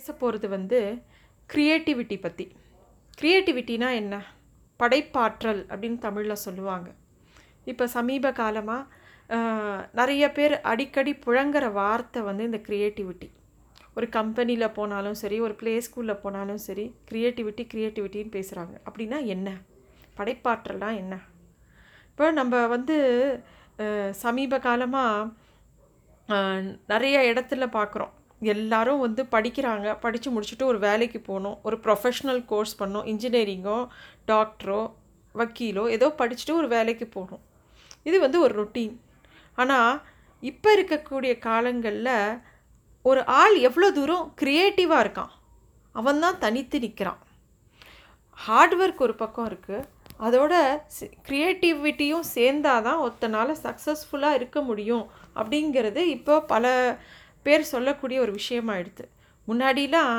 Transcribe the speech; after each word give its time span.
பேச 0.00 0.12
போகிறது 0.20 0.46
வந்து 0.54 0.78
க்ரியேட்டிவிட்டி 1.50 2.16
பற்றி 2.20 2.44
க்ரியேட்டிவிட்டினா 3.18 3.88
என்ன? 4.00 4.14
படைப்பாற்றல் 4.80 5.60
அப்படின்னு 5.70 5.98
தமிழில் 6.04 6.42
சொல்லுவாங்க. 6.44 6.88
இப்போ 7.70 7.84
சமீப 7.94 8.30
காலமாக 8.38 9.42
நிறைய 10.00 10.24
பேர் 10.36 10.54
அடிக்கடி 10.70 11.12
புழங்குற 11.24 11.66
வார்த்தை 11.78 12.20
வந்து 12.28 12.46
இந்த 12.48 12.60
க்ரியேட்டிவிட்டி 12.68 13.28
ஒரு 13.96 14.06
கம்பெனியில் 14.16 14.74
போனாலும் 14.78 15.18
சரி 15.22 15.40
ஒரு 15.46 15.56
ப்ளே 15.62 15.74
ஸ்கூலில் 15.86 16.22
போனாலும் 16.22 16.62
சரி 16.66 16.86
க்ரியேட்டிவிட்டி 17.10 17.66
க்ரியேட்டிவிட்டின்னு 17.72 18.34
பேசுகிறாங்க 18.36 18.74
அப்படின்னா 18.86 19.18
என்ன? 19.34 19.50
படைப்பாற்றல்னா 20.20 20.90
என்ன? 21.02 21.16
இப்போ 22.12 22.30
நம்ம 22.40 22.62
வந்து 22.76 22.96
சமீப 24.24 24.62
காலமாக 24.68 26.38
நிறைய 26.94 27.18
இடத்துல 27.32 27.68
பார்க்குறோம் 27.78 28.14
எல்லாரும் 28.54 29.02
வந்து 29.06 29.22
படிக்கிறாங்க. 29.34 29.88
படித்து 30.04 30.28
முடிச்சுட்டு 30.34 30.64
ஒரு 30.72 30.78
வேலைக்கு 30.86 31.20
போகணும். 31.28 31.56
ஒரு 31.62 31.76
ப்ரொஃபஷ்னல் 31.84 32.42
கோர்ஸ் 32.52 32.74
பண்ணணும். 32.80 33.08
இன்ஜினியரிங்கோ 33.12 33.78
டாக்டரோ 34.30 34.80
வக்கீலோ 35.34 35.84
ஏதோ 35.96 36.06
படிச்சுட்டு 36.20 36.54
ஒரு 36.60 36.68
வேலைக்கு 36.76 37.06
போகணும். 37.16 37.42
இது 38.02 38.16
வந்து 38.20 38.38
ஒரு 38.40 38.54
ரொட்டீன் 38.60 38.94
ஆனால் 39.58 39.92
இப்போ 40.42 40.68
இருக்கக்கூடிய 40.76 41.32
காலங்களில் 41.38 42.40
ஒரு 43.04 43.20
ஆள் 43.40 43.56
எவ்வளோ 43.60 43.88
தூரம் 43.92 44.26
க்ரியேட்டிவாக 44.40 45.04
இருக்கான் 45.04 45.32
அவன் 45.94 46.20
தான் 46.24 46.38
தனித்து 46.38 46.78
நிற்கிறான் 46.80 47.20
ஹார்ட் 48.38 48.74
ஒர்க் 48.74 49.02
ஒரு 49.06 49.14
பக்கம் 49.14 49.48
இருக்குது 49.50 49.86
அதோட 50.20 50.54
க்ரியேட்டிவிட்டியும் 51.28 52.26
சேர்ந்தாதான் 52.36 53.02
ஒருத்தனால் 53.04 53.52
சக்ஸஸ்ஃபுல்லாக 53.64 54.34
இருக்க 54.34 54.58
முடியும் 54.60 55.04
அப்படிங்கிறது 55.34 56.02
இப்போ 56.16 56.34
பல 56.42 56.66
பேர் 57.46 57.70
சொல்லக்கூடிய 57.74 58.18
ஒரு 58.26 58.32
விஷயமாயிடுது 58.40 59.06
முன்னாடிலாம் 59.48 60.16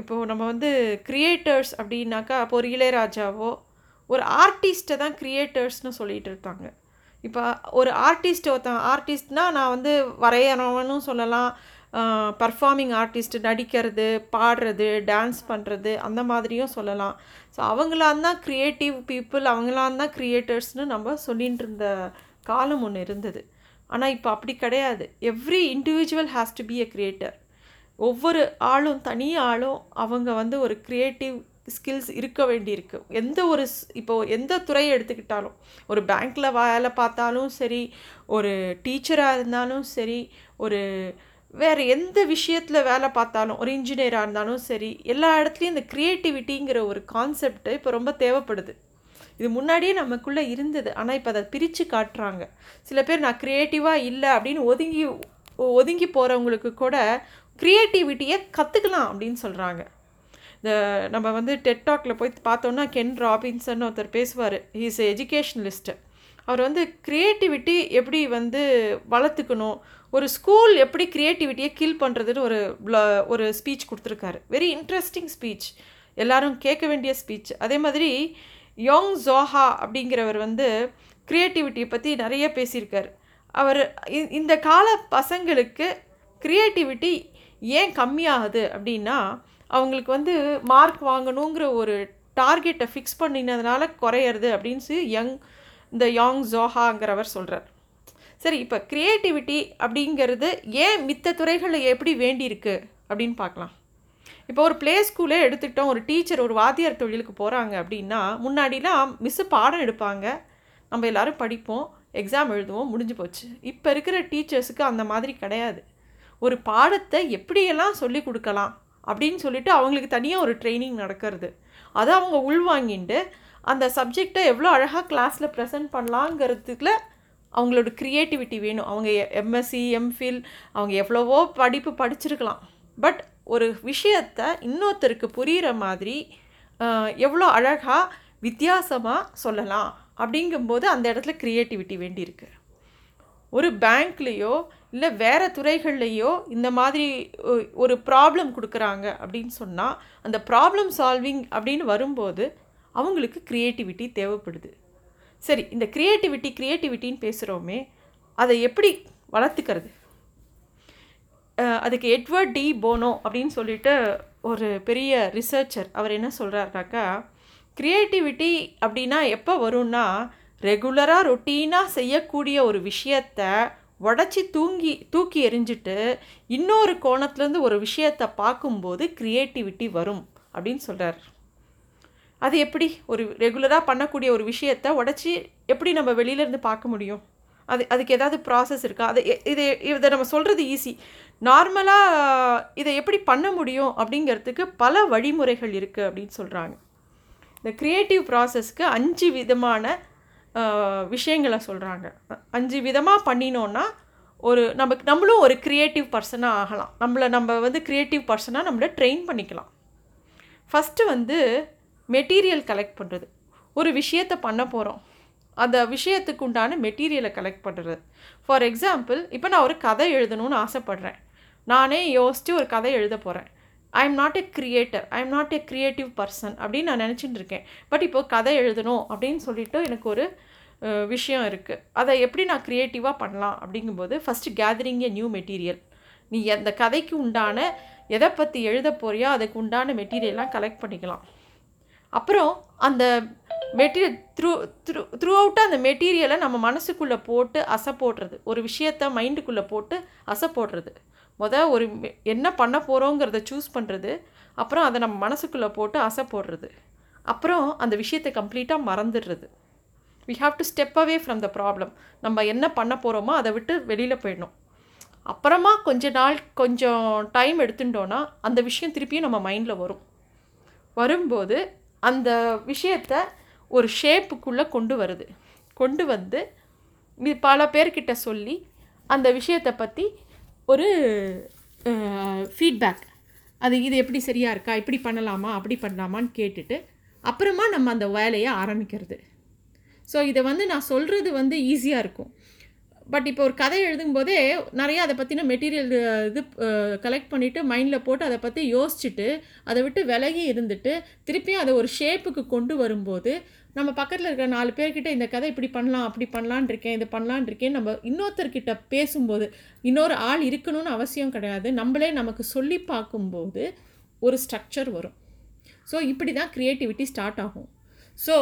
இப்போது 0.00 0.28
நம்ம 0.30 0.42
வந்து 0.52 0.70
கிரியேட்டர்ஸ் 1.08 1.72
அப்படின்னாக்கா 1.80 2.36
அப்போ 2.42 2.56
ஒரு 2.60 2.68
இளையராஜாவோ 2.76 3.50
ஒரு 4.10 4.22
ஆர்டிஸ்ட்டை 4.42 4.96
தான் 5.04 5.16
கிரியேட்டர்ஸ்னு 5.22 5.92
சொல்லிட்டு 6.00 6.30
இருக்காங்க 6.32 6.66
இப்போ 7.24 7.42
ஒரு 7.78 7.90
ஆர்டிஸ்ட் 8.08 8.50
ஒருத்தன் 8.52 8.84
ஆர்டிஸ்ட்னால் 8.92 9.54
நான் 9.56 9.72
வந்து 9.74 9.92
வரையறவனும் 10.24 11.06
சொல்லலாம். 11.08 11.50
பர்ஃபார்மிங் 12.42 12.92
ஆர்டிஸ்ட் 13.00 13.36
நடிக்கிறது 13.46 14.06
பாடுறது 14.34 14.88
டான்ஸ் 15.10 15.40
பண்ணுறது 15.50 15.92
அந்த 16.06 16.20
மாதிரியும் 16.30 16.74
சொல்லலாம். 16.76 17.14
ஸோ 17.54 17.60
அவங்களாம் 17.72 18.24
தான் 18.26 18.40
க்ரியேட்டிவ் 18.46 18.96
பீப்புள் 19.10 19.46
அவங்களாம் 19.52 20.00
தான் 20.02 20.12
க்ரியேட்டர்ஸ்னு 20.16 20.84
நம்ம 20.94 21.14
சொல்லிட்டு 21.26 21.64
இருந்த 21.64 21.86
காலம் 22.50 22.84
ஒன்று 22.88 23.04
இருந்தது. 23.06 23.40
ஆனால் 23.90 24.10
இப்போ 24.10 24.30
அப்படி 24.30 24.56
கிடையாது. 24.56 25.04
Every 25.22 25.60
individual 25.74 26.30
has 26.34 26.54
to 26.54 26.64
be 26.64 26.76
a 26.76 26.88
creator 26.94 27.36
ஒவ்வொரு 27.98 28.42
ஆளும் 28.66 29.00
தனி 29.00 29.36
ஆளும் 29.42 29.80
அவங்க 29.96 30.32
வந்து 30.32 30.60
ஒரு 30.60 30.82
க்ரியேட்டிவ் 30.88 31.36
ஸ்கில்ஸ் 31.68 32.10
இருக்க 32.10 32.44
வேண்டியிருக்கு. 32.44 32.98
எந்த 33.12 33.46
ஒரு 33.46 33.62
ஸ்- 33.64 33.88
இப்போ 33.92 34.22
எந்த 34.28 34.58
துறையை 34.60 34.98
எடுத்துக்கிட்டாலும் 34.98 35.56
ஒரு 35.86 36.02
பேங்க்கில் 36.02 36.52
வேலை 36.52 36.90
பார்த்தாலும் 36.90 37.48
சரி 37.48 37.80
ஒரு 38.26 38.52
டீச்சராக 38.84 39.34
இருந்தாலும் 39.34 39.82
சரி 39.82 40.20
ஒரு 40.56 40.80
வேறு 41.54 41.86
எந்த 41.86 42.24
விஷயத்தில் 42.24 42.82
வேலை 42.82 43.08
பார்த்தாலும் 43.08 43.58
ஒரு 43.58 43.72
இன்ஜினியராக 43.72 44.24
இருந்தாலும் 44.24 44.58
சரி 44.62 45.00
எல்லா 45.04 45.38
இடத்துலையும் 45.38 45.74
இந்த 45.74 45.84
க்ரியேட்டிவிட்டிங்கிற 45.92 46.86
ஒரு 46.86 47.04
கான்செப்ட் 47.04 47.68
இப்போ 47.68 47.90
ரொம்ப 47.90 48.10
தேவைப்படுது. 48.18 48.72
இது 49.38 49.48
முன்னாடியே 49.56 49.92
நமக்குள்ளே 49.92 50.42
இருந்தது. 50.54 50.90
ஆனால் 51.00 51.16
இப்போ 51.18 51.30
அதை 51.34 51.42
பிரித்து 51.52 51.84
காட்டுறாங்க. 51.92 52.44
சில 52.88 53.02
பேர் 53.08 53.24
நான் 53.26 53.40
க்ரியேட்டிவாக 53.42 54.06
இல்லை 54.10 54.30
அப்படின்னு 54.36 54.64
ஒதுங்கி 54.72 55.04
ஒதுங்கி 55.78 56.08
போகிறவங்களுக்கு 56.16 56.72
கூட 56.82 56.96
க்ரியேட்டிவிட்டியை 57.62 58.36
கற்றுக்கலாம் 58.56 59.08
அப்படின்னு 59.12 59.38
சொல்கிறாங்க 59.44 59.80
இந்த 60.60 60.72
நம்ம 61.14 61.30
வந்து 61.38 61.54
டெட்டாக்ல 61.66 62.12
போய் 62.20 62.30
பார்த்தோன்னா 62.48 62.84
கென் 62.96 63.14
ராபின்சன் 63.24 63.84
ஒருத்தர் 63.86 64.16
பேசுவார். 64.18 64.56
இஸ் 64.86 65.00
எஜுகேஷனலிஸ்ட்டு 65.12 65.94
அவர் 66.44 66.60
வந்து 66.66 66.82
க்ரியேட்டிவிட்டி 67.06 67.76
எப்படி 68.00 68.20
வந்து 68.26 68.62
வளர்த்துக்கணும் 69.10 69.78
ஒரு 70.12 70.26
ஸ்கூல் 70.34 70.74
எப்படி 70.84 71.04
க்ரியேட்டிவிட்டியை 71.14 71.70
கில் 71.80 72.00
பண்ணுறதுன்னு 72.02 72.44
ஒரு 72.46 72.60
ஒரு 73.32 73.46
ஸ்பீச் 73.58 73.88
கொடுத்துருக்காரு. 73.90 74.38
வெரி 74.54 74.68
இன்ட்ரெஸ்டிங் 74.76 75.30
ஸ்பீச் 75.34 75.66
எல்லாரும் 76.24 76.56
கேட்க 76.58 76.84
வேண்டிய 76.86 77.14
ஸ்பீச் 77.20 77.50
அதே 77.58 77.78
மாதிரி 77.86 78.10
யோங் 78.78 79.16
ஜோஹா 79.24 79.74
அப்படிங்கிறவர் 79.84 80.36
வந்து 80.36 80.92
க்ரியேட்டிவிட்டியை 81.28 81.88
பற்றி 81.88 82.14
நிறைய 82.14 82.52
பேசியிருக்கார். 82.54 83.10
அவர் 83.50 84.00
இ- 84.06 84.32
இந்த 84.32 84.58
கால 84.58 85.00
பசங்களுக்கு 85.10 85.96
க்ரியேட்டிவிட்டி 86.42 87.30
ஏன் 87.60 87.92
கம்மியாகுது 87.92 88.70
அப்படின்னா 88.76 89.40
அவங்களுக்கு 89.66 90.12
வந்து 90.12 90.60
மார்க் 90.62 91.04
வாங்கணுங்கிற 91.04 91.72
ஒரு 91.72 92.14
டார்கெட்டை 92.36 92.88
ஃபிக்ஸ் 92.94 93.20
பண்ணினதுனால 93.20 93.94
குறையிறது 94.02 94.54
அப்படின்னு 94.54 95.02
யங் 95.02 95.40
இந்த 95.90 96.08
யாங் 96.08 96.44
ஜோஹாங்கிறவர் 96.44 97.20
சொல்கிறார் 97.20 97.66
சரி 98.36 98.58
இப்போ 98.58 98.86
க்ரியேட்டிவிட்டி 98.88 99.72
அப்படிங்கிறது 99.78 100.64
ஏன் 100.64 101.08
மித்த 101.08 101.34
துறைகளில் 101.34 101.80
எப்படி 101.80 102.14
வேண்டியிருக்கு 102.14 102.88
அப்படின்னு 103.08 103.34
பார்க்கலாம். 103.34 103.70
இப்போ 104.50 104.60
ஒரு 104.66 104.74
ப்ளே 104.80 104.94
ஸ்கூலே 105.08 105.38
எடுத்துக்கிட்டோம் 105.46 105.90
ஒரு 105.92 106.00
டீச்சர் 106.08 106.42
ஒரு 106.44 106.54
வாத்தியார் 106.58 107.00
தொழிலுக்கு 107.02 107.32
போகிறாங்க 107.40 107.74
அப்படின்னா 107.82 108.20
முன்னாடிலாம் 108.44 109.10
மிஸ்ஸு 109.24 109.44
பாடம் 109.54 109.82
எடுப்பாங்க. 109.84 110.26
நம்ம 110.92 111.06
எல்லாரும் 111.10 111.40
படிப்போம் 111.42 111.86
எக்ஸாம் 112.20 112.52
எழுதுவோம் 112.54 112.90
முடிஞ்சு 112.92 113.14
போச்சு. 113.14 113.46
இப்போ 113.70 113.88
இருக்கிற 113.94 114.18
டீச்சர்ஸுக்கு 114.30 114.84
அந்த 114.90 115.04
மாதிரி 115.10 115.32
கிடையாது. 115.42 115.80
ஒரு 116.46 116.56
பாடத்தை 116.70 117.20
எப்படியெல்லாம் 117.38 117.98
சொல்லி 118.02 118.22
கொடுக்கலாம் 118.28 118.72
அப்படின்னு 119.10 119.40
சொல்லிட்டு 119.44 119.70
அவங்களுக்கு 119.78 120.10
தனியாக 120.16 120.44
ஒரு 120.46 120.54
ட்ரைனிங் 120.62 120.96
நடக்கிறது. 121.02 121.50
அதை 122.00 122.10
அவங்க 122.18 122.38
உள்வாங்கிட்டு 122.48 123.18
அந்த 123.72 123.84
சப்ஜெக்டை 123.98 124.42
எவ்வளோ 124.52 124.68
அழகாக 124.76 125.04
கிளாஸில் 125.12 125.52
ப்ரெசென்ட் 125.56 125.88
பண்ணலாங்கிறதுக்குல 125.96 126.90
அவங்களோட 127.54 127.88
க்ரியேட்டிவிட்டி 128.00 128.58
வேணும். 128.66 128.88
அவங்க 128.92 129.10
எம்எஸ்சி 129.42 129.84
எம்ஃபில் 130.00 130.40
அவங்க 130.72 130.94
எவ்வளவோ 131.02 131.38
படிப்பு 131.60 131.90
படிச்சிருக்கலாம். 132.02 132.60
பட் 133.00 133.20
ஒரு 133.54 133.66
விஷயத்த 133.90 134.40
இன்னொருத்தருக்கு 134.66 135.26
புரிகிற 135.36 135.68
மாதிரி 135.84 136.16
எவ்வளோ 137.26 137.46
அழகாக 137.58 138.12
வித்தியாசமாக 138.46 139.28
சொல்லலாம் 139.44 139.90
அப்படிங்கும்போது 140.22 140.86
அந்த 140.94 141.06
இடத்துல 141.12 141.32
க்ரியேட்டிவிட்டி 141.42 141.96
வேண்டியிருக்கு. 142.02 142.48
ஒரு 143.52 143.68
பேங்க்லேயோ 143.84 144.54
இல்லை 144.94 145.08
வேறு 145.22 145.46
துறைகள்லையோ 145.56 146.30
இந்த 146.54 146.68
மாதிரி 146.78 147.06
ஒரு 147.82 147.94
ப்ராப்ளம் 148.08 148.50
கொடுக்குறாங்க 148.56 149.06
அப்படின்னு 149.22 149.52
சொன்னால் 149.60 149.96
அந்த 150.26 150.38
ப்ராப்ளம் 150.50 150.90
சால்விங் 150.98 151.42
அப்படின்னு 151.56 151.84
வரும்போது 151.92 152.44
அவங்களுக்கு 152.94 153.40
க்ரியேட்டிவிட்டி 153.50 154.06
தேவைப்படுது. 154.18 154.70
சரி 155.42 155.64
இந்த 155.74 155.86
க்ரியேட்டிவிட்டி 155.94 156.50
க்ரியேட்டிவிட்டின்னு 156.58 157.24
பேசுகிறோமே 157.26 157.78
அதை 158.38 158.56
எப்படி 158.68 158.90
வளர்த்துக்கிறது? 159.34 159.88
அதுக்கு 161.58 162.08
எட்வர்ட் 162.16 162.52
டி 162.52 162.74
போனோ 162.74 163.10
அப்படின்னு 163.24 163.46
சொல்லிட்டு 163.46 164.20
ஒரு 164.40 164.80
பெரிய 164.84 165.30
ரிசர்ச்சர் 165.34 165.88
அவர் 165.92 166.10
என்ன 166.10 166.30
சொல்கிறாருனாக்கா 166.38 167.24
க்ரியேட்டிவிட்டி 167.80 168.52
அப்படின்னா 168.80 169.28
எப்போ 169.28 169.70
வரும்னா 169.70 170.30
ரெகுலராக 170.62 171.26
ரொட்டீனாக 171.28 171.84
செய்யக்கூடிய 171.84 172.64
ஒரு 172.64 172.78
விஷயத்த 172.80 173.70
உடச்சி 174.00 174.50
தூங்கி 174.50 175.06
தூக்கி 175.10 175.48
எறிஞ்சிட்டு 175.48 176.18
இன்னொரு 176.46 176.92
கோணத்துலேருந்து 176.92 177.60
ஒரு 177.60 177.78
விஷயத்தை 177.78 178.26
பார்க்கும்போது 178.36 179.04
க்ரியேட்டிவிட்டி 179.20 179.90
வரும் 179.90 180.28
அப்படின்னு 180.54 180.76
சொல்கிறார் 180.76 181.18
அது 182.38 182.58
எப்படி? 182.58 183.00
ஒரு 183.06 183.36
ரெகுலராக 183.38 183.82
பண்ணக்கூடிய 183.86 184.30
ஒரு 184.30 184.44
விஷயத்தை 184.44 184.90
உடச்சி 184.92 185.46
எப்படி 185.66 185.92
நம்ம 185.92 186.12
வெளியிலேருந்து 186.12 186.60
பார்க்க 186.60 186.88
முடியும்? 186.88 187.22
அது 187.68 187.82
அதுக்கு 187.88 188.14
ஏதாவது 188.14 188.36
ப்ராசஸ் 188.46 188.84
இருக்கா? 188.84 189.06
அது 189.06 189.20
எ- 189.26 189.40
இது 189.44 189.64
இதை 189.90 190.08
நம்ம 190.10 190.24
சொல்கிறது 190.24 190.62
ஈஸி 190.64 190.92
நார்மலாக 191.42 192.66
இதை 192.74 192.94
எப்படி 192.94 193.18
பண்ண 193.20 193.52
முடியும் 193.52 193.92
அப்படிங்கிறதுக்கு 193.96 194.64
பல 194.76 195.04
வழிமுறைகள் 195.04 195.72
இருக்குது 195.72 196.06
அப்படின்னு 196.08 196.34
சொல்கிறாங்க 196.38 196.74
இந்த 197.60 197.70
க்ரியேட்டிவ் 197.80 198.22
ப்ராசஸ்க்கு 198.30 198.84
அஞ்சு 198.96 199.28
விதமான 199.32 199.84
விஷயங்களை 201.08 201.58
சொல்கிறாங்க 201.66 202.06
அஞ்சு 202.50 202.80
விதமாக 202.80 203.24
பண்ணினோன்னா 203.28 203.84
ஒரு 204.42 204.62
நமக்கு 204.74 205.04
நம்மளும் 205.04 205.38
ஒரு 205.38 205.54
க்ரியேட்டிவ் 205.54 206.06
பர்சனாக 206.14 206.58
ஆகலாம். 206.60 206.92
நம்மளை 207.00 207.28
நம்ம 207.28 207.58
வந்து 207.58 207.82
க்ரியேட்டிவ் 207.86 208.22
பர்சனாக 208.30 208.68
நம்மளை 208.68 208.88
ட்ரெயின் 208.98 209.24
பண்ணிக்கலாம். 209.28 209.70
ஃபஸ்ட்டு 210.70 211.04
வந்து 211.06 211.38
மெட்டீரியல் 212.08 212.68
கலெக்ட் 212.70 212.98
பண்ணுறது 213.00 213.26
ஒரு 213.76 213.92
விஷயத்தை 213.92 214.36
பண்ண 214.36 214.62
போகிறோம் 214.66 215.00
அந்த 215.64 215.76
விஷயத்துக்கு 215.94 216.42
உண்டான 216.46 216.78
மெட்டீரியலை 216.84 217.30
கலெக்ட் 217.38 217.64
பண்ணுறது 217.66 217.94
ஃபார் 218.46 218.64
எக்ஸாம்பிள் 218.70 219.20
இப்போ 219.36 219.48
நான் 219.52 219.66
ஒரு 219.68 219.76
கதை 219.86 220.08
எழுதணும்னு 220.18 220.58
ஆசைப்பட்றேன். 220.64 221.18
நானே 221.68 222.00
யோசித்து 222.18 222.50
ஒரு 222.58 222.66
கதை 222.74 222.90
எழுத 222.98 223.16
போகிறேன் 223.24 223.48
I 223.94 224.02
am 224.08 224.18
not 224.20 224.38
a 224.40 224.44
creator 224.56 225.04
I 225.16 225.18
am 225.24 225.34
not 225.36 225.54
a 225.58 225.60
creative 225.70 226.10
person 226.20 226.54
அப்படின்னு 226.62 226.88
நான் 226.90 227.02
நினச்சிட்டு 227.04 227.38
இருக்கேன். 227.40 227.64
பட் 227.90 228.04
இப்போ 228.08 228.20
கதை 228.34 228.52
எழுதணும் 228.62 229.02
அப்படின்னு 229.12 229.40
சொல்லிட்டு 229.48 229.80
எனக்கு 229.88 230.08
ஒரு 230.12 230.26
விஷயம் 231.12 231.44
இருக்குது 231.50 231.82
அதை 232.00 232.12
எப்படி 232.24 232.42
நான் 232.50 232.64
க்ரியேட்டிவாக 232.66 233.14
பண்ணலாம் 233.22 233.56
அப்படிங்கும்போது 233.64 234.16
first 234.24 234.52
gathering 234.60 235.02
a 235.06 235.10
new 235.16 235.28
material 235.36 235.80
நீ 236.32 236.40
அந்த 236.56 236.70
கதைக்கு 236.82 237.14
உண்டான 237.24 237.58
எதை 238.16 238.28
பற்றி 238.38 238.58
எழுத 238.70 238.88
போறியோ 239.02 239.28
அதுக்கு 239.36 239.56
உண்டான 239.62 239.94
மெட்டீரியல்லாம் 240.00 240.52
கலெக்ட் 240.54 240.82
பண்ணிக்கலாம். 240.82 241.22
அப்புறம் 242.12 242.52
அந்த 242.88 243.04
மெட்டீரியல் 243.76 244.16
த்ரூ 244.40 244.50
த்ரூ 244.86 245.00
த்ரூ 245.20 245.32
அவுட்டாக 245.40 245.68
அந்த 245.68 245.78
மெட்டீரியலை 245.88 246.38
நம்ம 246.38 246.56
மனசுக்குள்ளே 246.70 247.18
போட்டு 247.24 247.60
அசை 247.60 247.92
போடுறது. 248.02 248.36
ஒரு 248.44 248.60
விஷயத்த 248.62 249.10
மைண்டுக்குள்ளே 249.16 249.66
போட்டு 249.66 249.96
அசை 250.26 250.48
போடுறது. 250.56 250.92
மொதல் 251.40 251.70
ஒரு 251.70 251.84
என்ன 252.22 252.54
பண்ண 252.54 252.78
போகிறோங்கிறத 252.78 253.40
சூஸ் 253.50 253.68
பண்ணுறது 253.74 254.20
அப்புறம் 254.54 254.84
அதை 254.84 255.00
நம்ம 255.00 255.28
மனசுக்குள்ளே 255.28 255.68
போட்டு 255.68 255.98
அசை 255.98 256.24
போடுறது. 256.32 256.68
அப்புறம் 257.22 257.78
அந்த 257.78 257.96
விஷயத்தை 257.96 258.32
கம்ப்ளீட்டாக 258.32 258.86
மறந்துடுறது. 258.90 259.46
We 260.28 260.34
have 260.42 260.56
to 260.56 260.64
step 260.70 260.96
away 261.02 261.16
from 261.24 261.42
the 261.44 261.50
problem 261.56 261.92
நம்ம 262.20 262.44
என்ன 262.44 262.72
பண்ண 262.72 262.94
போகிறோமோ 262.94 263.34
அதை 263.40 263.52
விட்டு 263.52 263.84
வெளியில் 263.84 264.22
போயிடணும். 264.22 264.54
அப்புறமா 265.22 265.74
கொஞ்ச 265.88 266.10
நாள் 266.10 266.38
கொஞ்சம் 266.54 267.28
டைம் 267.30 267.60
எடுத்துட்டோன்னா 267.60 268.28
அந்த 268.40 268.60
விஷயம் 268.60 268.94
திருப்பியும் 268.94 269.26
நம்ம 269.26 269.50
மைண்டில் 269.50 269.76
வரும். 269.76 270.02
வரும்போது 270.94 271.58
அந்த 272.00 272.30
விஷயத்த 272.66 273.14
ஒரு 273.76 273.88
ஷேப்புக்குள்ளே 274.00 274.64
கொண்டு 274.76 274.94
வருது. 275.02 275.26
கொண்டு 275.80 276.04
வந்து 276.14 276.40
இது 277.20 277.34
பல 277.46 277.60
பேர்கிட்ட 277.74 278.12
சொல்லி 278.26 278.54
அந்த 279.10 279.28
விஷயத்தை 279.38 279.72
பற்றி 279.82 280.04
ஒரு 280.72 280.86
ஃபீட்பேக் 282.56 283.04
அது 283.64 283.76
இது 283.86 283.96
எப்படி 284.02 284.20
சரியாக 284.28 284.54
இருக்கா? 284.54 284.72
இப்படி 284.80 284.98
பண்ணலாமா? 285.06 285.50
அப்படி 285.58 285.76
பண்ணலாமான்னு 285.84 286.30
கேட்டுட்டு 286.38 286.76
அப்புறமா 287.24 287.64
நம்ம 287.74 287.90
அந்த 287.94 288.06
வேலையை 288.16 288.50
ஆரம்பிக்கிறது. 288.62 289.16
ஸோ 290.08 290.18
இதை 290.30 290.42
வந்து 290.50 290.64
நான் 290.72 290.88
சொல்கிறது 290.92 291.30
வந்து 291.40 291.56
ஈஸியாக 291.72 292.02
இருக்கும். 292.04 292.30
பட் 293.12 293.26
இப்போ 293.30 293.42
ஒரு 293.48 293.54
கதை 293.60 293.78
எழுதும்போதே 293.88 294.38
நிறையா 294.80 295.02
அதை 295.04 295.14
பற்றின 295.18 295.44
மெட்டீரியல் 295.50 295.92
இது 296.30 296.40
கலெக்ட் 297.04 297.30
பண்ணிவிட்டு 297.32 297.60
மைண்டில் 297.70 298.04
போட்டு 298.06 298.26
அதை 298.28 298.38
பற்றி 298.38 298.62
யோசிச்சுட்டு 298.74 299.28
அதை 299.70 299.82
விட்டு 299.86 300.00
விலகி 300.10 300.42
இருந்துட்டு 300.52 300.92
திருப்பியும் 301.28 301.62
அதை 301.62 301.74
ஒரு 301.80 301.88
ஷேப்புக்கு 301.98 302.44
கொண்டு 302.54 302.76
வரும்போது 302.82 303.32
நம்ம 303.78 303.90
பக்கத்தில் 303.98 304.28
இருக்கிற 304.28 304.48
நாலு 304.56 304.70
பேர்கிட்ட 304.78 305.08
இந்த 305.16 305.26
கதை 305.32 305.48
இப்படி 305.52 305.68
பண்ணலாம் 305.76 306.06
அப்படி 306.08 306.26
பண்ணலான் 306.36 306.68
இருக்கேன் 306.70 306.96
இது 306.98 307.06
பண்ணலான் 307.14 307.46
இருக்கேன் 307.48 307.76
நம்ம 307.76 307.92
இன்னொருத்தர்கிட்ட 308.10 308.72
பேசும்போது 308.94 309.46
இன்னொரு 309.88 310.14
ஆள் 310.28 310.42
இருக்கணும்னு 310.48 310.94
அவசியம் 310.96 311.34
கிடையாது. 311.36 311.68
நம்மளே 311.80 312.08
நமக்கு 312.20 312.44
சொல்லி 312.54 312.78
பார்க்கும்போது 312.92 313.62
ஒரு 314.22 314.36
ஸ்ட்ரக்சர் 314.44 314.90
வரும். 314.96 315.16
ஸோ 315.90 315.96
இப்படி 316.12 316.32
தான் 316.38 316.50
க்ரியேட்டிவிட்டி 316.54 317.04
ஸ்டார்ட் 317.12 317.40
ஆகும். 317.44 317.68
ஸோ 318.18 318.36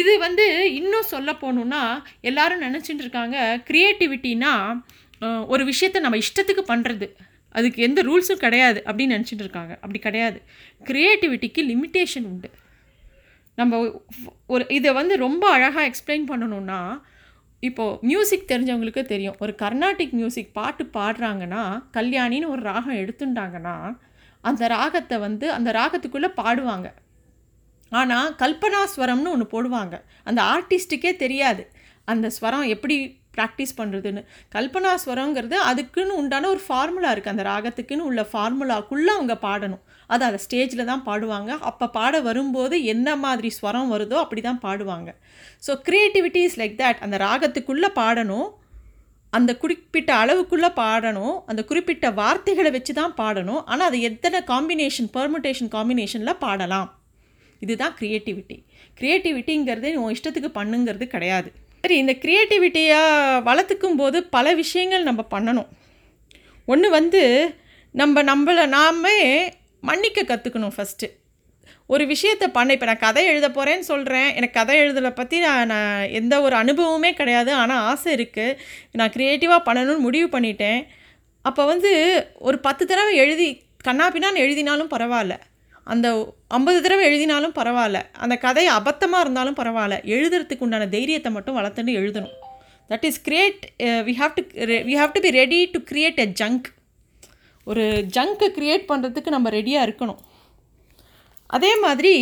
இது 0.00 0.12
வந்து 0.24 0.44
இன்னும் 0.80 1.10
சொல்ல 1.12 1.30
போகணுன்னா 1.42 1.82
எல்லாரும் 2.30 2.64
நினச்சிட்டு 2.66 3.04
இருக்காங்க 3.04 3.36
க்ரியேட்டிவிட்டினா 3.68 4.52
ஒரு 5.52 5.62
விஷயத்த 5.70 6.00
நம்ம 6.04 6.18
இஷ்டத்துக்கு 6.24 6.64
பண்ணுறது 6.72 7.06
அதுக்கு 7.58 7.78
எந்த 7.86 8.00
ரூல்ஸும் 8.08 8.42
கிடையாது 8.44 8.80
அப்படின்னு 8.88 9.16
நினச்சிட்டு 9.16 9.44
இருக்காங்க. 9.46 9.72
அப்படி 9.80 9.98
கிடையாது. 10.06 10.38
க்ரியேட்டிவிட்டிக்கு 10.88 11.62
லிமிட்டேஷன் 11.70 12.26
உண்டு. 12.30 12.48
நம்ம 13.60 13.80
ஒரு 14.54 14.64
இதை 14.78 14.90
வந்து 15.00 15.14
ரொம்ப 15.24 15.44
அழகாக 15.56 15.84
எக்ஸ்பிளைன் 15.88 16.24
பண்ணணும்னா 16.30 16.80
இப்போது 17.68 17.98
மியூசிக் 18.10 18.48
தெரிஞ்சவங்களுக்கு 18.52 19.02
தெரியும். 19.12 19.36
ஒரு 19.44 19.52
கர்நாடிக் 19.62 20.14
மியூசிக் 20.20 20.54
பாட்டு 20.58 20.84
பாடுறாங்கன்னா 20.96 21.64
கல்யாணின்னு 21.98 22.52
ஒரு 22.54 22.62
ராகம் 22.70 23.00
எடுத்துட்டாங்கன்னா 23.02 23.76
அந்த 24.44 24.62
ராகத்தை 24.76 25.18
வந்து 25.26 25.46
அந்த 25.56 25.70
ராகத்துக்குள்ளே 25.80 26.30
பாடுவாங்க. 26.40 26.88
ஆனால் 28.00 28.28
கல்பனாஸ்வரம்னு 28.42 29.32
ஒன்று 29.34 29.46
போடுவாங்க. 29.54 29.96
அந்த 30.28 30.40
ஆர்டிஸ்ட்டுக்கே 30.54 31.12
தெரியாது. 31.24 31.64
அந்த 32.12 32.26
ஸ்வரம் 32.36 32.68
எப்படி 32.74 32.96
ப்ராக்டிஸ் 33.36 33.76
பண்ணுறதுன்னு 33.78 34.22
கல்பனாஸ்வரங்கிறது 34.54 35.56
அதுக்குன்னு 35.68 36.14
உண்டான 36.20 36.48
ஒரு 36.54 36.62
ஃபார்முலா 36.64 37.10
இருக்குது 37.12 37.34
அந்த 37.34 37.44
ராகத்துக்குன்னு 37.50 38.08
உள்ள 38.08 38.22
ஃபார்முலாக்குள்ளே 38.30 39.12
அவங்க 39.18 39.34
பாடணும். 39.44 39.82
அது 40.12 40.22
அதை 40.28 40.38
ஸ்டேஜில் 40.44 40.88
தான் 40.90 41.04
பாடுவாங்க. 41.06 41.50
அப்போ 41.70 41.86
பாட 41.96 42.20
வரும்போது 42.28 42.78
என்ன 42.94 43.16
மாதிரி 43.24 43.50
ஸ்வரம் 43.58 43.92
வருதோ 43.94 44.16
அப்படி 44.24 44.42
தான் 44.48 44.62
பாடுவாங்க. 44.66 45.10
So 45.66 45.74
creativity 45.86 46.42
is 46.48 46.58
like 46.62 46.76
that 46.82 47.02
அந்த 47.06 47.18
ராகத்துக்குள்ளே 47.26 47.90
பாடணும். 48.00 48.48
அந்த 49.32 49.50
குறிப்பிட்ட 49.62 50.10
அளவுக்குள்ளே 50.22 50.70
பாடணும். 50.82 51.36
அந்த 51.50 51.60
குறிப்பிட்ட 51.68 52.06
வார்த்தைகளை 52.20 52.72
வச்சு 52.74 52.94
தான் 53.00 53.14
பாடணும். 53.20 53.62
ஆனால் 53.70 53.88
அது 53.90 54.00
எத்தனை 54.10 54.40
காம்பினேஷன் 54.52 55.08
பெர்முட்டேஷன் 55.16 55.72
காம்பினேஷனில் 55.76 56.40
பாடலாம். 56.46 56.90
இதுதான் 57.64 57.94
க்ரியேட்டிவிட்டி 57.98 58.56
க்ரியேட்டிவிட்டிங்கிறது 58.98 59.90
உன் 60.02 60.14
இஷ்டத்துக்கு 60.16 60.50
பண்ணுங்கிறது 60.58 61.06
கிடையாது. 61.14 61.50
சரி 61.84 61.96
இந்த 62.02 62.14
க்ரியேட்டிவிட்டியை 62.22 63.00
வளர்த்துக்கும் 63.48 63.98
போது 64.00 64.18
பல 64.36 64.54
விஷயங்கள் 64.60 65.08
நம்ம 65.08 65.22
பண்ணணும். 65.34 65.70
ஒன்று 66.72 66.88
வந்து 66.98 67.22
நம்ம 68.00 68.22
நம்மளை 68.30 68.64
நாமே 68.76 69.16
மன்னிக்க 69.88 70.20
கற்றுக்கணும் 70.28 70.74
ஃபஸ்ட்டு 70.76 71.08
ஒரு 71.92 72.04
விஷயத்தை 72.12 72.46
பண்ண. 72.56 72.70
இப்போ 72.76 72.86
நான் 72.90 73.04
கதை 73.04 73.22
எழுத 73.30 73.46
போகிறேன்னு 73.56 73.86
சொல்கிறேன் 73.90 74.28
எனக்கு 74.38 74.56
கதை 74.58 74.74
எழுதலை 74.82 75.10
பற்றி 75.18 75.36
நான் 75.46 75.70
நான் 75.72 76.10
எந்த 76.20 76.34
ஒரு 76.46 76.54
அனுபவமே 76.62 77.10
கிடையாது. 77.20 77.50
ஆனால் 77.62 77.84
ஆசை 77.90 78.10
இருக்குது 78.18 78.56
நான் 79.00 79.14
க்ரியேட்டிவாக 79.16 79.66
பண்ணணும்னு 79.68 80.06
முடிவு 80.06 80.28
பண்ணிட்டேன். 80.36 80.80
அப்போ 81.48 81.62
வந்து 81.72 81.90
ஒரு 82.48 82.58
பத்து 82.66 82.82
தடவை 82.90 83.14
எழுதி 83.24 83.48
கண்ணாப்பின்னான்னு 83.88 84.44
எழுதினாலும் 84.44 84.92
பரவாயில்ல. 84.94 85.36
அந்த 85.92 86.08
ஐம்பது 86.56 86.78
தடவை 86.82 87.04
எழுதினாலும் 87.10 87.54
பரவாயில்ல. 87.58 88.00
அந்த 88.24 88.34
கதை 88.44 88.64
அபத்தமாக 88.78 89.24
இருந்தாலும் 89.24 89.58
பரவாயில்ல. 89.60 89.96
எழுதுறதுக்கு 90.14 90.64
உண்டான 90.66 90.88
தைரியத்தை 90.94 91.30
மட்டும் 91.36 91.56
வளர்த்துன்னு 91.58 91.96
எழுதணும். 92.00 92.36
That 92.90 93.06
is 93.08 93.20
create 93.26 93.62
we 94.08 94.14
have 94.20 94.32
to 94.38 94.42
we 94.88 94.94
have 95.00 95.12
to 95.16 95.22
be 95.26 95.32
ready 95.40 95.60
to 95.74 95.80
create 95.90 96.22
a 96.24 96.28
junk 96.42 96.68
ஒரு 97.72 97.84
ஜங்கை 98.16 98.48
க்ரியேட் 98.58 98.88
பண்ணுறதுக்கு 98.92 99.34
நம்ம 99.36 99.50
ரெடியாக 99.58 99.86
இருக்கணும். 99.88 100.20
அதே 101.56 101.72
மாதிரி 101.84 102.14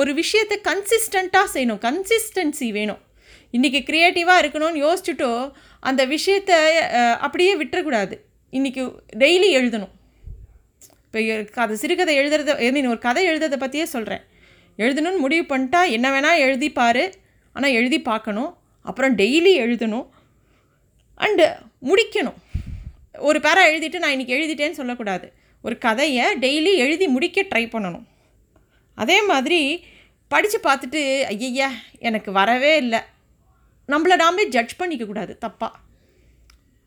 ஒரு 0.00 0.10
விஷயத்தை 0.20 0.56
கன்சிஸ்டண்ட்டாக 0.68 1.46
செய்யணும். 1.54 1.80
கன்சிஸ்டன்சி 1.86 2.68
வேணும். 2.78 3.00
இன்றைக்கி 3.56 3.80
க்ரியேட்டிவாக 3.88 4.42
இருக்கணும்னு 4.42 4.82
யோசிச்சுட்டோ 4.84 5.32
அந்த 5.88 6.02
விஷயத்தை 6.12 6.58
அப்படியே 7.26 7.52
விட்டுறக்கூடாது. 7.60 8.14
இன்றைக்கி 8.58 8.82
டெய்லி 9.22 9.48
எழுதணும். 9.58 9.92
இப்போ 11.14 11.62
அது 11.62 11.76
சிறுகதை 11.76 12.18
எழுதுறத 12.18 12.54
ஐ 12.56 12.72
மீன் 12.72 12.86
ஒரு 12.86 12.98
கதை 12.98 13.22
எழுதுறதை 13.28 13.56
பற்றியே 13.56 13.84
சொல்கிறேன் 13.84 14.22
எழுதணும்னு 14.78 15.18
முடிவு 15.18 15.56
பண்ணிட்டா 15.56 15.90
என்ன 15.90 16.06
வேணால் 16.10 16.38
எழுதி 16.38 16.72
பாரு. 16.72 17.14
ஆனால் 17.52 17.70
எழுதி 17.70 18.02
பார்க்கணும். 18.02 18.56
அப்புறம் 18.82 19.16
டெய்லி 19.16 19.52
எழுதணும். 19.64 20.06
அண்டு 21.18 21.46
முடிக்கணும். 21.88 22.38
ஒரு 23.18 23.38
பேரா 23.38 23.62
எழுதிட்டு 23.72 23.98
நான் 23.98 24.14
இன்றைக்கி 24.14 24.34
எழுதிட்டேன்னு 24.38 24.78
சொல்லக்கூடாது. 24.80 25.32
ஒரு 25.62 25.78
கதையை 25.78 26.24
டெய்லி 26.44 26.72
எழுதி 26.84 27.06
முடிக்க 27.06 27.42
ட்ரை 27.42 27.64
பண்ணணும். 27.74 28.06
அதே 28.94 29.22
மாதிரி 29.22 29.84
படித்து 30.28 30.60
பார்த்துட்டு 30.64 31.02
ஐயய்யா 31.34 31.68
எனக்கு 31.98 32.32
வரவே 32.32 32.76
இல்லை. 32.76 32.98
நம்மளை 33.88 34.16
நாமே 34.16 34.48
ஜட்ஜ் 34.48 34.74
பண்ணிக்கக்கூடாது 34.78 35.34
தப்பாக 35.44 35.70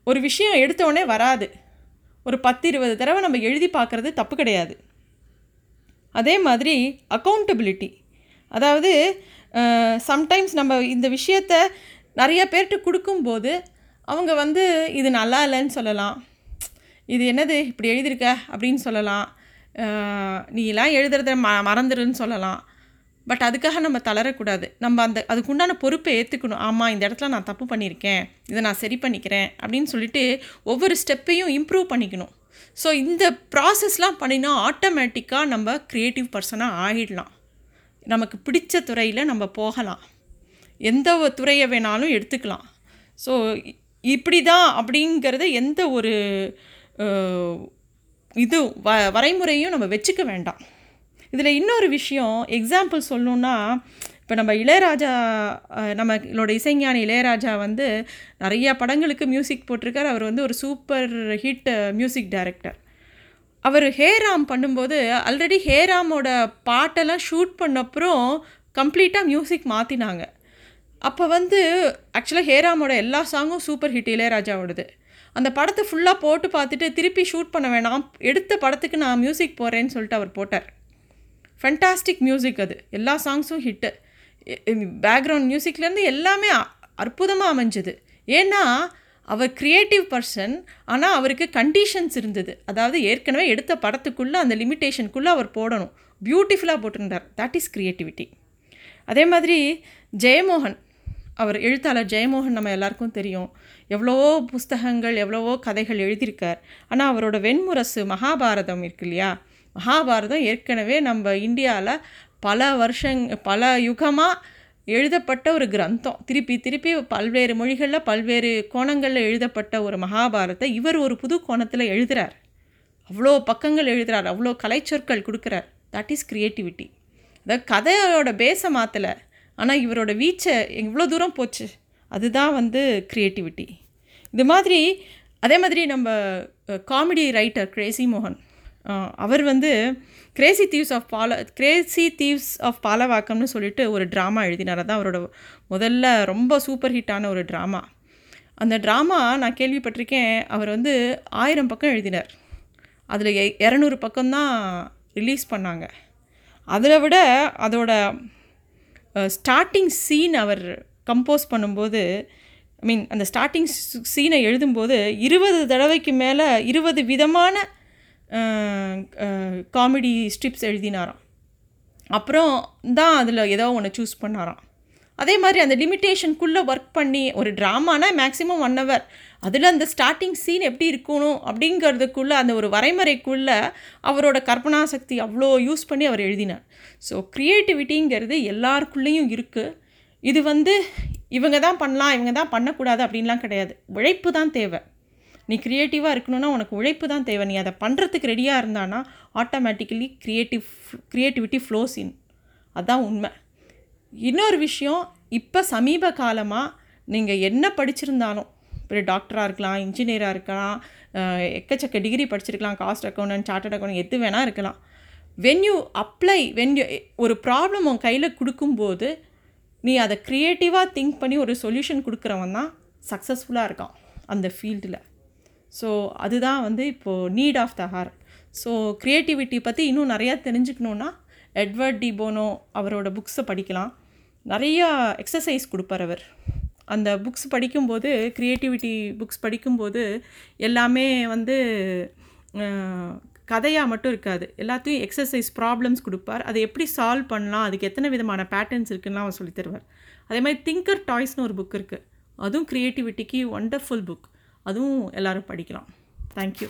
ஒரு 0.04 0.20
விஷயம் 0.20 0.60
எடுத்தோடனே 0.64 1.06
வராது. 1.06 1.64
ஒரு 2.28 2.38
பத்து 2.46 2.66
இருபது 2.72 2.94
தடவை 3.00 3.20
நம்ம 3.26 3.40
எழுதி 3.48 3.68
பார்க்குறது 3.78 4.10
தப்பு 4.20 4.36
கிடையாது. 4.42 4.76
அதே 6.20 6.36
மாதிரி 6.48 6.76
அக்கௌண்டபிலிட்டி 7.16 7.90
அதாவது 8.52 8.92
சம்டைம்ஸ் 10.10 10.54
நம்ம 10.60 10.78
இந்த 10.94 11.08
விஷயத்த 11.18 11.54
நிறைய 12.22 12.42
பேர்கிட்ட 12.52 12.78
கொடுக்கும்போது 12.88 13.52
அவங்க 14.12 14.32
வந்து 14.44 14.64
இது 15.00 15.10
நல்லா 15.20 15.40
இல்லைன்னு 15.46 15.74
சொல்லலாம். 15.78 16.18
இது 17.16 17.24
என்னது 17.32 17.56
இப்படி 17.72 17.90
எழுதியிருக்க? 17.94 18.28
அப்படின்னு 18.52 18.82
சொல்லலாம். 18.88 19.28
நீ 20.58 20.64
எல்லாம் 20.72 20.96
எழுதுறத 21.00 21.32
ம 21.46 21.50
மறந்துடுன்னு 21.70 22.18
சொல்லலாம். 22.22 22.60
பட் 23.30 23.44
அதுக்காக 23.48 23.80
நம்ம 23.86 24.00
தளரக்கூடாது. 24.08 24.66
நம்ம 24.84 24.98
அந்த 25.08 25.20
அதுக்குண்டான 25.32 25.76
பொறுப்பை 25.84 26.12
ஏற்றுக்கணும் 26.20 26.64
ஆமாம் 26.68 26.92
இந்த 26.96 27.04
இடத்துல 27.08 27.30
நான் 27.36 27.48
தப்பு 27.52 27.66
பண்ணியிருக்கேன். 27.72 28.24
இதை 28.52 28.62
நான் 28.68 28.82
சரி 28.84 28.98
பண்ணிக்கிறேன் 29.04 29.48
அப்படின்னு 29.62 29.92
சொல்லிட்டு 29.94 30.24
ஒவ்வொரு 30.72 30.96
ஸ்டெப்பையும் 31.04 31.52
இம்ப்ரூவ் 31.60 31.88
பண்ணிக்கணும். 31.94 32.34
ஸோ 32.82 32.90
இந்த 33.04 33.24
ப்ராசஸ்லாம் 33.54 34.20
பண்ணினா 34.22 34.52
ஆட்டோமேட்டிக்காக 34.68 35.52
நம்ம 35.54 35.78
க்ரியேட்டிவ் 35.92 36.28
பர்சனாக 36.36 36.80
ஆகிடலாம். 36.86 37.32
நமக்கு 38.14 38.38
பிடிச்ச 38.48 38.84
துறையில் 38.90 39.30
நம்ம 39.32 39.44
போகலாம். 39.60 40.04
எந்த 40.82 41.10
ஒரு 41.24 41.32
துறையை 41.40 41.66
வேணாலும் 41.74 42.14
எடுத்துக்கலாம். 42.18 42.66
ஸோ 43.26 43.34
இப்படி 44.04 44.40
தான் 44.52 44.68
அப்படிங்கிறத 44.80 45.46
எந்த 45.62 45.82
ஒரு 45.98 46.14
இது 48.44 48.58
வ 48.86 48.94
வரைமுறையும் 49.16 49.74
நம்ம 49.74 49.86
வச்சுக்க 49.94 50.22
வேண்டாம். 50.32 50.60
இதில் 51.32 51.56
இன்னொரு 51.60 51.90
விஷயம் 51.90 52.46
எக்ஸாம்பிள் 52.48 53.02
சொல்லணுன்னா 53.10 53.56
இப்போ 54.22 54.36
நம்ம 54.36 54.54
இளையராஜா 54.54 55.12
நம்மளோட 56.00 56.52
இசைஞானி 56.60 57.02
இளையராஜா 57.08 57.58
வந்து 57.58 57.88
நிறையா 58.40 58.74
படங்களுக்கு 58.74 59.26
மியூசிக் 59.28 59.68
போட்டிருக்கார். 59.68 60.12
அவர் 60.12 60.24
வந்து 60.24 60.42
ஒரு 60.42 60.54
சூப்பர் 60.54 61.14
ஹிட் 61.44 61.92
மியூசிக் 61.92 62.30
டைரக்டர் 62.30 62.78
அவர் 63.62 63.88
ஹேராம் 64.00 64.46
பண்ணும்போது 64.50 64.98
ஆல்ரெடி 65.30 65.58
ஹேராமோட 65.68 66.30
பாட்டெல்லாம் 66.70 67.24
ஷூட் 67.28 67.54
பண்ணப்புறம் 67.62 68.26
கம்ப்ளீட்டாக 68.80 69.30
மியூசிக் 69.32 69.68
மாற்றினாங்க 69.70 70.24
அப்போ 71.02 71.28
வந்து 71.28 71.60
ஆக்சுவலாக 72.18 72.50
ஹேராமோட 72.52 72.92
எல்லா 72.96 73.26
சாங்கும் 73.32 73.64
சூப்பர் 73.68 73.94
ஹிட் 73.94 74.12
இளையராஜாவோடது. 74.14 74.86
அந்த 75.34 75.50
படத்தை 75.52 75.84
ஃபுல்லாக 75.90 76.18
போட்டு 76.20 76.48
பார்த்துட்டு 76.48 76.88
திருப்பி 76.94 77.24
ஷூட் 77.32 77.52
பண்ண 77.52 77.68
வேணாம். 77.74 78.04
எடுத்த 78.18 78.58
படத்துக்கு 78.58 78.98
நான் 78.98 79.20
மியூசிக் 79.20 79.60
போகிறேன்னு 79.62 79.94
சொல்லிட்டு 79.96 80.18
அவர் 80.20 80.32
போட்டார். 80.32 80.68
ஃபென்டாஸ்டிக் 81.62 82.22
மியூசிக் 82.28 82.62
அது. 82.66 82.76
எல்லா 82.98 83.16
சாங்ஸும் 83.26 83.64
ஹிட்டு 83.68 83.92
பேக்ரவுண்ட் 85.06 85.50
மியூசிக்லேருந்து 85.52 86.04
எல்லாமே 86.14 86.50
அற்புதமாக 87.04 87.54
அமைஞ்சது. 87.56 87.94
ஏன்னா 88.28 88.64
அவர் 89.34 89.52
க்ரியேட்டிவ் 89.60 90.04
பர்சன் 90.14 90.56
ஆனால் 90.94 91.16
அவருக்கு 91.20 91.46
கண்டிஷன்ஸ் 91.60 92.16
இருந்தது. 92.22 92.54
அதாவது 92.72 92.98
ஏற்கனவே 93.12 93.46
எடுத்த 93.54 93.74
படத்துக்குள்ளே 93.86 94.38
அந்த 94.44 94.56
லிமிட்டேஷனுக்குள்ளே 94.62 95.32
அவர் 95.36 95.50
போடணும். 95.58 95.94
பியூட்டிஃபுல்லாக 96.22 96.80
போட்டிருந்தார். 96.84 97.26
தட் 97.40 97.56
இஸ் 97.60 97.72
க்ரியேட்டிவிட்டி 97.76 98.26
அதே 99.12 99.24
மாதிரி 99.32 99.58
ஜெயமோகன். 100.14 100.78
அவர் 101.42 101.58
எழுத்தாளர் 101.68 102.12
ஜெயமோகன் 102.14 102.56
நம்ம 102.58 102.70
எல்லாருக்கும் 102.76 103.16
தெரியும். 103.18 103.50
எவ்வளவோ 103.96 104.30
புஸ்தகங்கள் 104.52 105.16
எவ்வளவோ 105.24 105.54
கதைகள் 105.66 106.04
எழுதியிருக்கார். 106.06 106.60
ஆனால் 106.92 107.10
அவரோட 107.12 107.38
வெண்முரசு 107.46 108.04
மகாபாரதம் 108.14 108.84
இருக்கு 108.88 109.06
இல்லையா? 109.08 109.32
மகாபாரதம் 109.76 110.46
ஏற்கனவே 110.52 110.98
நம்ம 111.00 111.36
இந்தியாவில் 111.48 112.02
பல 112.40 112.68
வருஷங் 112.82 113.24
பல 113.50 113.62
யுகமாக 113.88 114.42
எழுதப்பட்ட 114.88 115.48
ஒரு 115.54 115.66
கிரந்தம். 115.68 116.18
திருப்பி 116.26 116.56
திருப்பி 116.66 116.92
பல்வேறு 117.14 117.54
மொழிகளில் 117.56 118.06
பல்வேறு 118.10 118.52
கோணங்களில் 118.74 119.28
எழுதப்பட்ட 119.30 119.76
ஒரு 119.84 119.98
மகாபாரத்தை 120.04 120.68
இவர் 120.80 120.98
ஒரு 121.06 121.16
புது 121.22 121.36
கோணத்தில் 121.48 121.92
எழுதுகிறார் 121.94 122.36
அவ்வளோ 123.10 123.34
பக்கங்கள் 123.50 123.92
எழுதுகிறார் 123.94 124.28
அவ்வளோ 124.32 124.52
கலைச்சொற்கள் 124.64 125.26
கொடுக்குறார். 125.28 125.68
தட் 125.96 126.12
இஸ் 126.16 126.28
க்ரியேட்டிவிட்டி 126.32 126.86
அதாவது 127.46 127.66
கதையோட 127.72 128.30
பேஸை 128.42 128.70
மாற்றலை 128.78 129.14
ஆனால் 129.58 129.82
இவரோட 129.86 130.12
வீச்சை 130.22 130.54
எவ்வளோ 130.82 131.06
தூரம் 131.08 131.36
போச்சு. 131.40 131.66
அதுதான் 132.12 132.54
வந்து 132.60 132.82
க்ரியேட்டிவிட்டி 133.12 133.68
இது 134.34 134.46
மாதிரி 134.52 134.80
அதே 135.44 135.58
மாதிரி 135.64 135.82
நம்ம 135.94 136.10
காமெடி 136.92 137.24
ரைட்டர் 137.38 137.70
கிரேசி 137.76 138.04
மோகன் 138.08 138.38
அவர் 139.16 139.44
வந்து 139.44 139.72
Crazy 140.34 140.66
thieves 140.72 140.94
of 140.94 141.10
Bala 141.10 141.44
Crazy 141.60 142.06
thieves 142.22 142.50
of 142.58 142.80
பாலவாக்கம்னு 142.86 143.48
சொல்லிட்டு 143.54 143.84
ஒரு 143.92 144.06
ட்ராமா 144.06 144.42
எழுதினார். 144.44 144.82
அதான் 144.86 145.00
அவரோட 145.00 145.20
முதல்ல 145.70 146.26
ரொம்ப 146.26 146.60
சூப்பர் 146.60 146.94
ஹிட்டான 146.94 147.28
ஒரு 147.28 147.44
ட்ராமா 147.52 147.82
அந்த 148.56 148.76
ட்ராமா 148.78 149.20
நான் 149.42 149.60
கேள்விப்பட்டிருக்கேன். 149.60 150.36
அவர் 150.48 150.70
வந்து 150.70 151.22
ஆயிரம் 151.44 151.68
பக்கம் 151.68 151.90
எழுதினார். 151.90 152.30
அதில் 153.06 153.56
இரநூறு 153.66 153.98
பக்கம்தான் 154.06 154.54
ரிலீஸ் 155.14 155.46
பண்ணாங்க. 155.54 155.86
அதில் 156.68 157.00
விட 157.00 157.18
அதோட 157.68 157.92
ஸ்டார்டிங் 159.36 159.92
சீன் 160.04 160.34
அவர் 160.34 160.64
கம்போஸ் 161.10 161.52
பண்ணும்போது 161.52 162.02
ஐ 162.80 162.86
மீன் 162.90 163.04
அந்த 163.08 163.26
ஸ்டார்டிங் 163.32 163.70
சீனை 164.16 164.40
எழுதும்போது 164.48 164.98
இருபது 165.18 165.60
தடவைக்கு 165.68 166.14
மேலே 166.14 166.48
இருபது 166.66 167.04
விதமான 167.06 167.56
காமெடி 169.78 170.14
ஸ்ட்ரிப்ஸ் 170.36 170.68
எழுதினாராம். 170.70 171.22
அப்புறம் 172.18 172.54
தான் 173.00 173.16
அதில் 173.22 173.50
ஏதோ 173.56 173.68
ஒன்று 173.78 173.92
சூஸ் 173.98 174.22
பண்ணாராம். 174.24 174.62
அதே 175.20 175.36
மாதிரி 175.44 175.60
அந்த 175.64 175.76
லிமிட்டேஷனுக்குள்ளே 175.82 176.62
ஒர்க் 176.72 176.90
பண்ணி 176.98 177.22
ஒரு 177.40 177.50
ட்ராமானா 177.60 178.08
மேக்ஸிமம் 178.20 178.64
ஒன் 178.68 178.80
ஹவர் 178.80 179.04
அதில் 179.48 179.70
அந்த 179.72 179.86
ஸ்டார்டிங் 179.92 180.38
சீன் 180.42 180.66
எப்படி 180.70 180.88
இருக்கணும் 180.94 181.38
அப்படிங்கிறதுக்குள்ளே 181.50 182.36
அந்த 182.42 182.52
ஒரு 182.60 182.68
வரைமுறைக்குள்ளே 182.76 183.58
அவரோட 184.10 184.38
கற்பனா 184.50 184.82
சக்தி 184.94 185.18
அவ்வளோ 185.26 185.50
யூஸ் 185.68 185.90
பண்ணி 185.92 186.06
அவர் 186.12 186.26
எழுதினார். 186.28 186.64
ஸோ 187.08 187.16
க்ரியேட்டிவிட்டிங்கிறது 187.36 188.38
எல்லாருக்குள்ளேயும் 188.54 189.30
இருக்குது 189.36 189.76
இது 190.24 190.42
வந்து 190.52 190.74
இவங்க 191.38 191.58
தான் 191.68 191.80
பண்ணலாம் 191.84 192.14
இவங்க 192.16 192.34
தான் 192.40 192.54
பண்ணக்கூடாது 192.56 193.02
அப்படின்லாம் 193.06 193.44
கிடையாது. 193.46 193.74
உழைப்பு 193.98 194.30
தான் 194.40 194.54
தேவை. 194.58 194.82
நீ 195.50 195.56
க்ரியேட்டிவாக 195.66 196.14
இருக்கணும்னா 196.16 196.50
உனக்கு 196.56 196.74
உழைப்பு 196.80 197.06
தான் 197.14 197.26
தேவை. 197.30 197.46
நீ 197.52 197.56
அதை 197.64 197.74
பண்ணுறதுக்கு 197.84 198.32
ரெடியாக 198.34 198.62
இருந்தானா 198.62 199.00
automatically 199.42 200.08
creative 200.24 200.66
creativity 201.14 201.60
flows 201.66 201.96
in 202.04 202.14
அதுதான் 202.76 203.06
உண்மை. 203.10 203.32
இன்னொரு 204.14 204.58
விஷயம் 204.66 205.04
இப்போ 205.40 205.60
சமீப 205.74 206.12
காலமாக 206.22 206.74
நீங்கள் 207.08 207.44
என்ன 207.50 207.66
படிச்சிருந்தாலும் 207.80 208.50
இப்போ 208.82 209.02
டாக்டராக 209.12 209.48
இருக்கலாம் 209.48 209.78
இன்ஜினியராக 209.86 210.34
இருக்கலாம் 210.36 210.76
எக்கச்சக்க 211.60 212.00
டிகிரி 212.06 212.26
படிச்சிருக்கலாம் 212.32 212.78
காஸ்ட் 212.82 213.08
அக்கௌண்ட் 213.10 213.48
சார்ட்டட் 213.50 213.76
அக்கௌண்ட் 213.76 214.02
எது 214.02 214.18
வேணால் 214.24 214.46
இருக்கலாம். 214.48 214.78
When 215.46 215.64
you 215.68 215.76
apply 216.02 216.40
when 216.60 216.76
you 216.80 216.86
ஒரு 217.24 217.34
ப்ராப்ளம் 217.48 217.88
உன் 217.92 218.04
கையில் 218.06 218.36
கொடுக்கும்போது 218.40 219.08
நீ 219.84 219.94
அதை 220.04 220.16
க்ரியேட்டிவாக 220.28 220.88
திங்க் 220.98 221.18
பண்ணி 221.22 221.36
ஒரு 221.46 221.54
சொல்யூஷன் 221.64 222.06
கொடுக்குறவன் 222.06 222.56
தான் 222.58 222.70
சக்ஸஸ்ஃபுல்லாக 223.12 223.68
இருக்கான் 223.70 223.94
அந்த 224.34 224.48
ஃபீல்டில் 224.56 225.00
ஸோ 225.72 225.90
அதுதான் 226.26 226.62
வந்து 226.68 226.84
இப்போது 226.94 227.32
need 227.38 227.60
of 227.64 227.78
the 227.80 227.86
hour 227.94 228.12
so 228.62 228.72
creativity 229.04 229.58
பற்றி 229.68 229.84
இன்னும் 229.92 230.12
நிறையா 230.16 230.36
தெரிஞ்சுக்கணுன்னா 230.48 231.10
எட்வர்ட் 231.64 232.00
டிபோனோ 232.04 232.48
அவரோட 232.80 233.08
புக்ஸை 233.18 233.44
படிக்கலாம். 233.50 233.92
நிறையா 234.46 234.88
எக்ஸசைஸ் 235.24 235.72
கொடுப்பார் 235.74 236.04
அவர். 236.06 236.24
அந்த 236.94 237.10
புக்ஸ் 237.26 237.46
படிக்கும்போது 237.54 238.10
க்ரியேட்டிவிட்டி 238.38 238.92
புக்ஸ் 239.20 239.44
படிக்கும்போது 239.46 240.02
எல்லாமே 240.68 241.06
வந்து 241.34 241.56
கதையாக 243.52 243.92
மட்டும் 243.92 244.12
இருக்காது. 244.14 244.46
எல்லாத்தையும் 244.64 245.02
எக்ஸசைஸ் 245.06 245.50
ப்ராப்ளம்ஸ் 245.60 246.06
கொடுப்பார். 246.08 246.44
அதை 246.50 246.60
எப்படி 246.68 246.86
சால்வ் 246.98 247.28
பண்ணலாம் 247.34 247.66
அதுக்கு 247.68 247.88
எத்தனை 247.90 248.08
விதமான 248.14 248.44
பேட்டர்ன்ஸ் 248.54 248.92
இருக்குன்னா 248.94 249.24
அவர் 249.26 249.38
சொல்லி 249.40 249.54
தருவார். 249.60 249.86
அதே 250.30 250.40
மாதிரி 250.46 250.60
திங்கர் 250.68 251.02
டாய்ஸ்னு 251.10 251.46
ஒரு 251.48 251.56
புக் 251.60 251.76
இருக்குது 251.80 252.06
அதுவும் 252.46 252.68
க்ரியேட்டிவிட்டிக்கு 252.72 253.42
ஒண்டர்ஃபுல் 253.58 254.06
புக் 254.08 254.28
அதுவும் 254.70 255.12
எல்லோரும் 255.12 255.50
படிக்கலாம். 255.50 255.90
தேங்க்யூ 256.36 256.70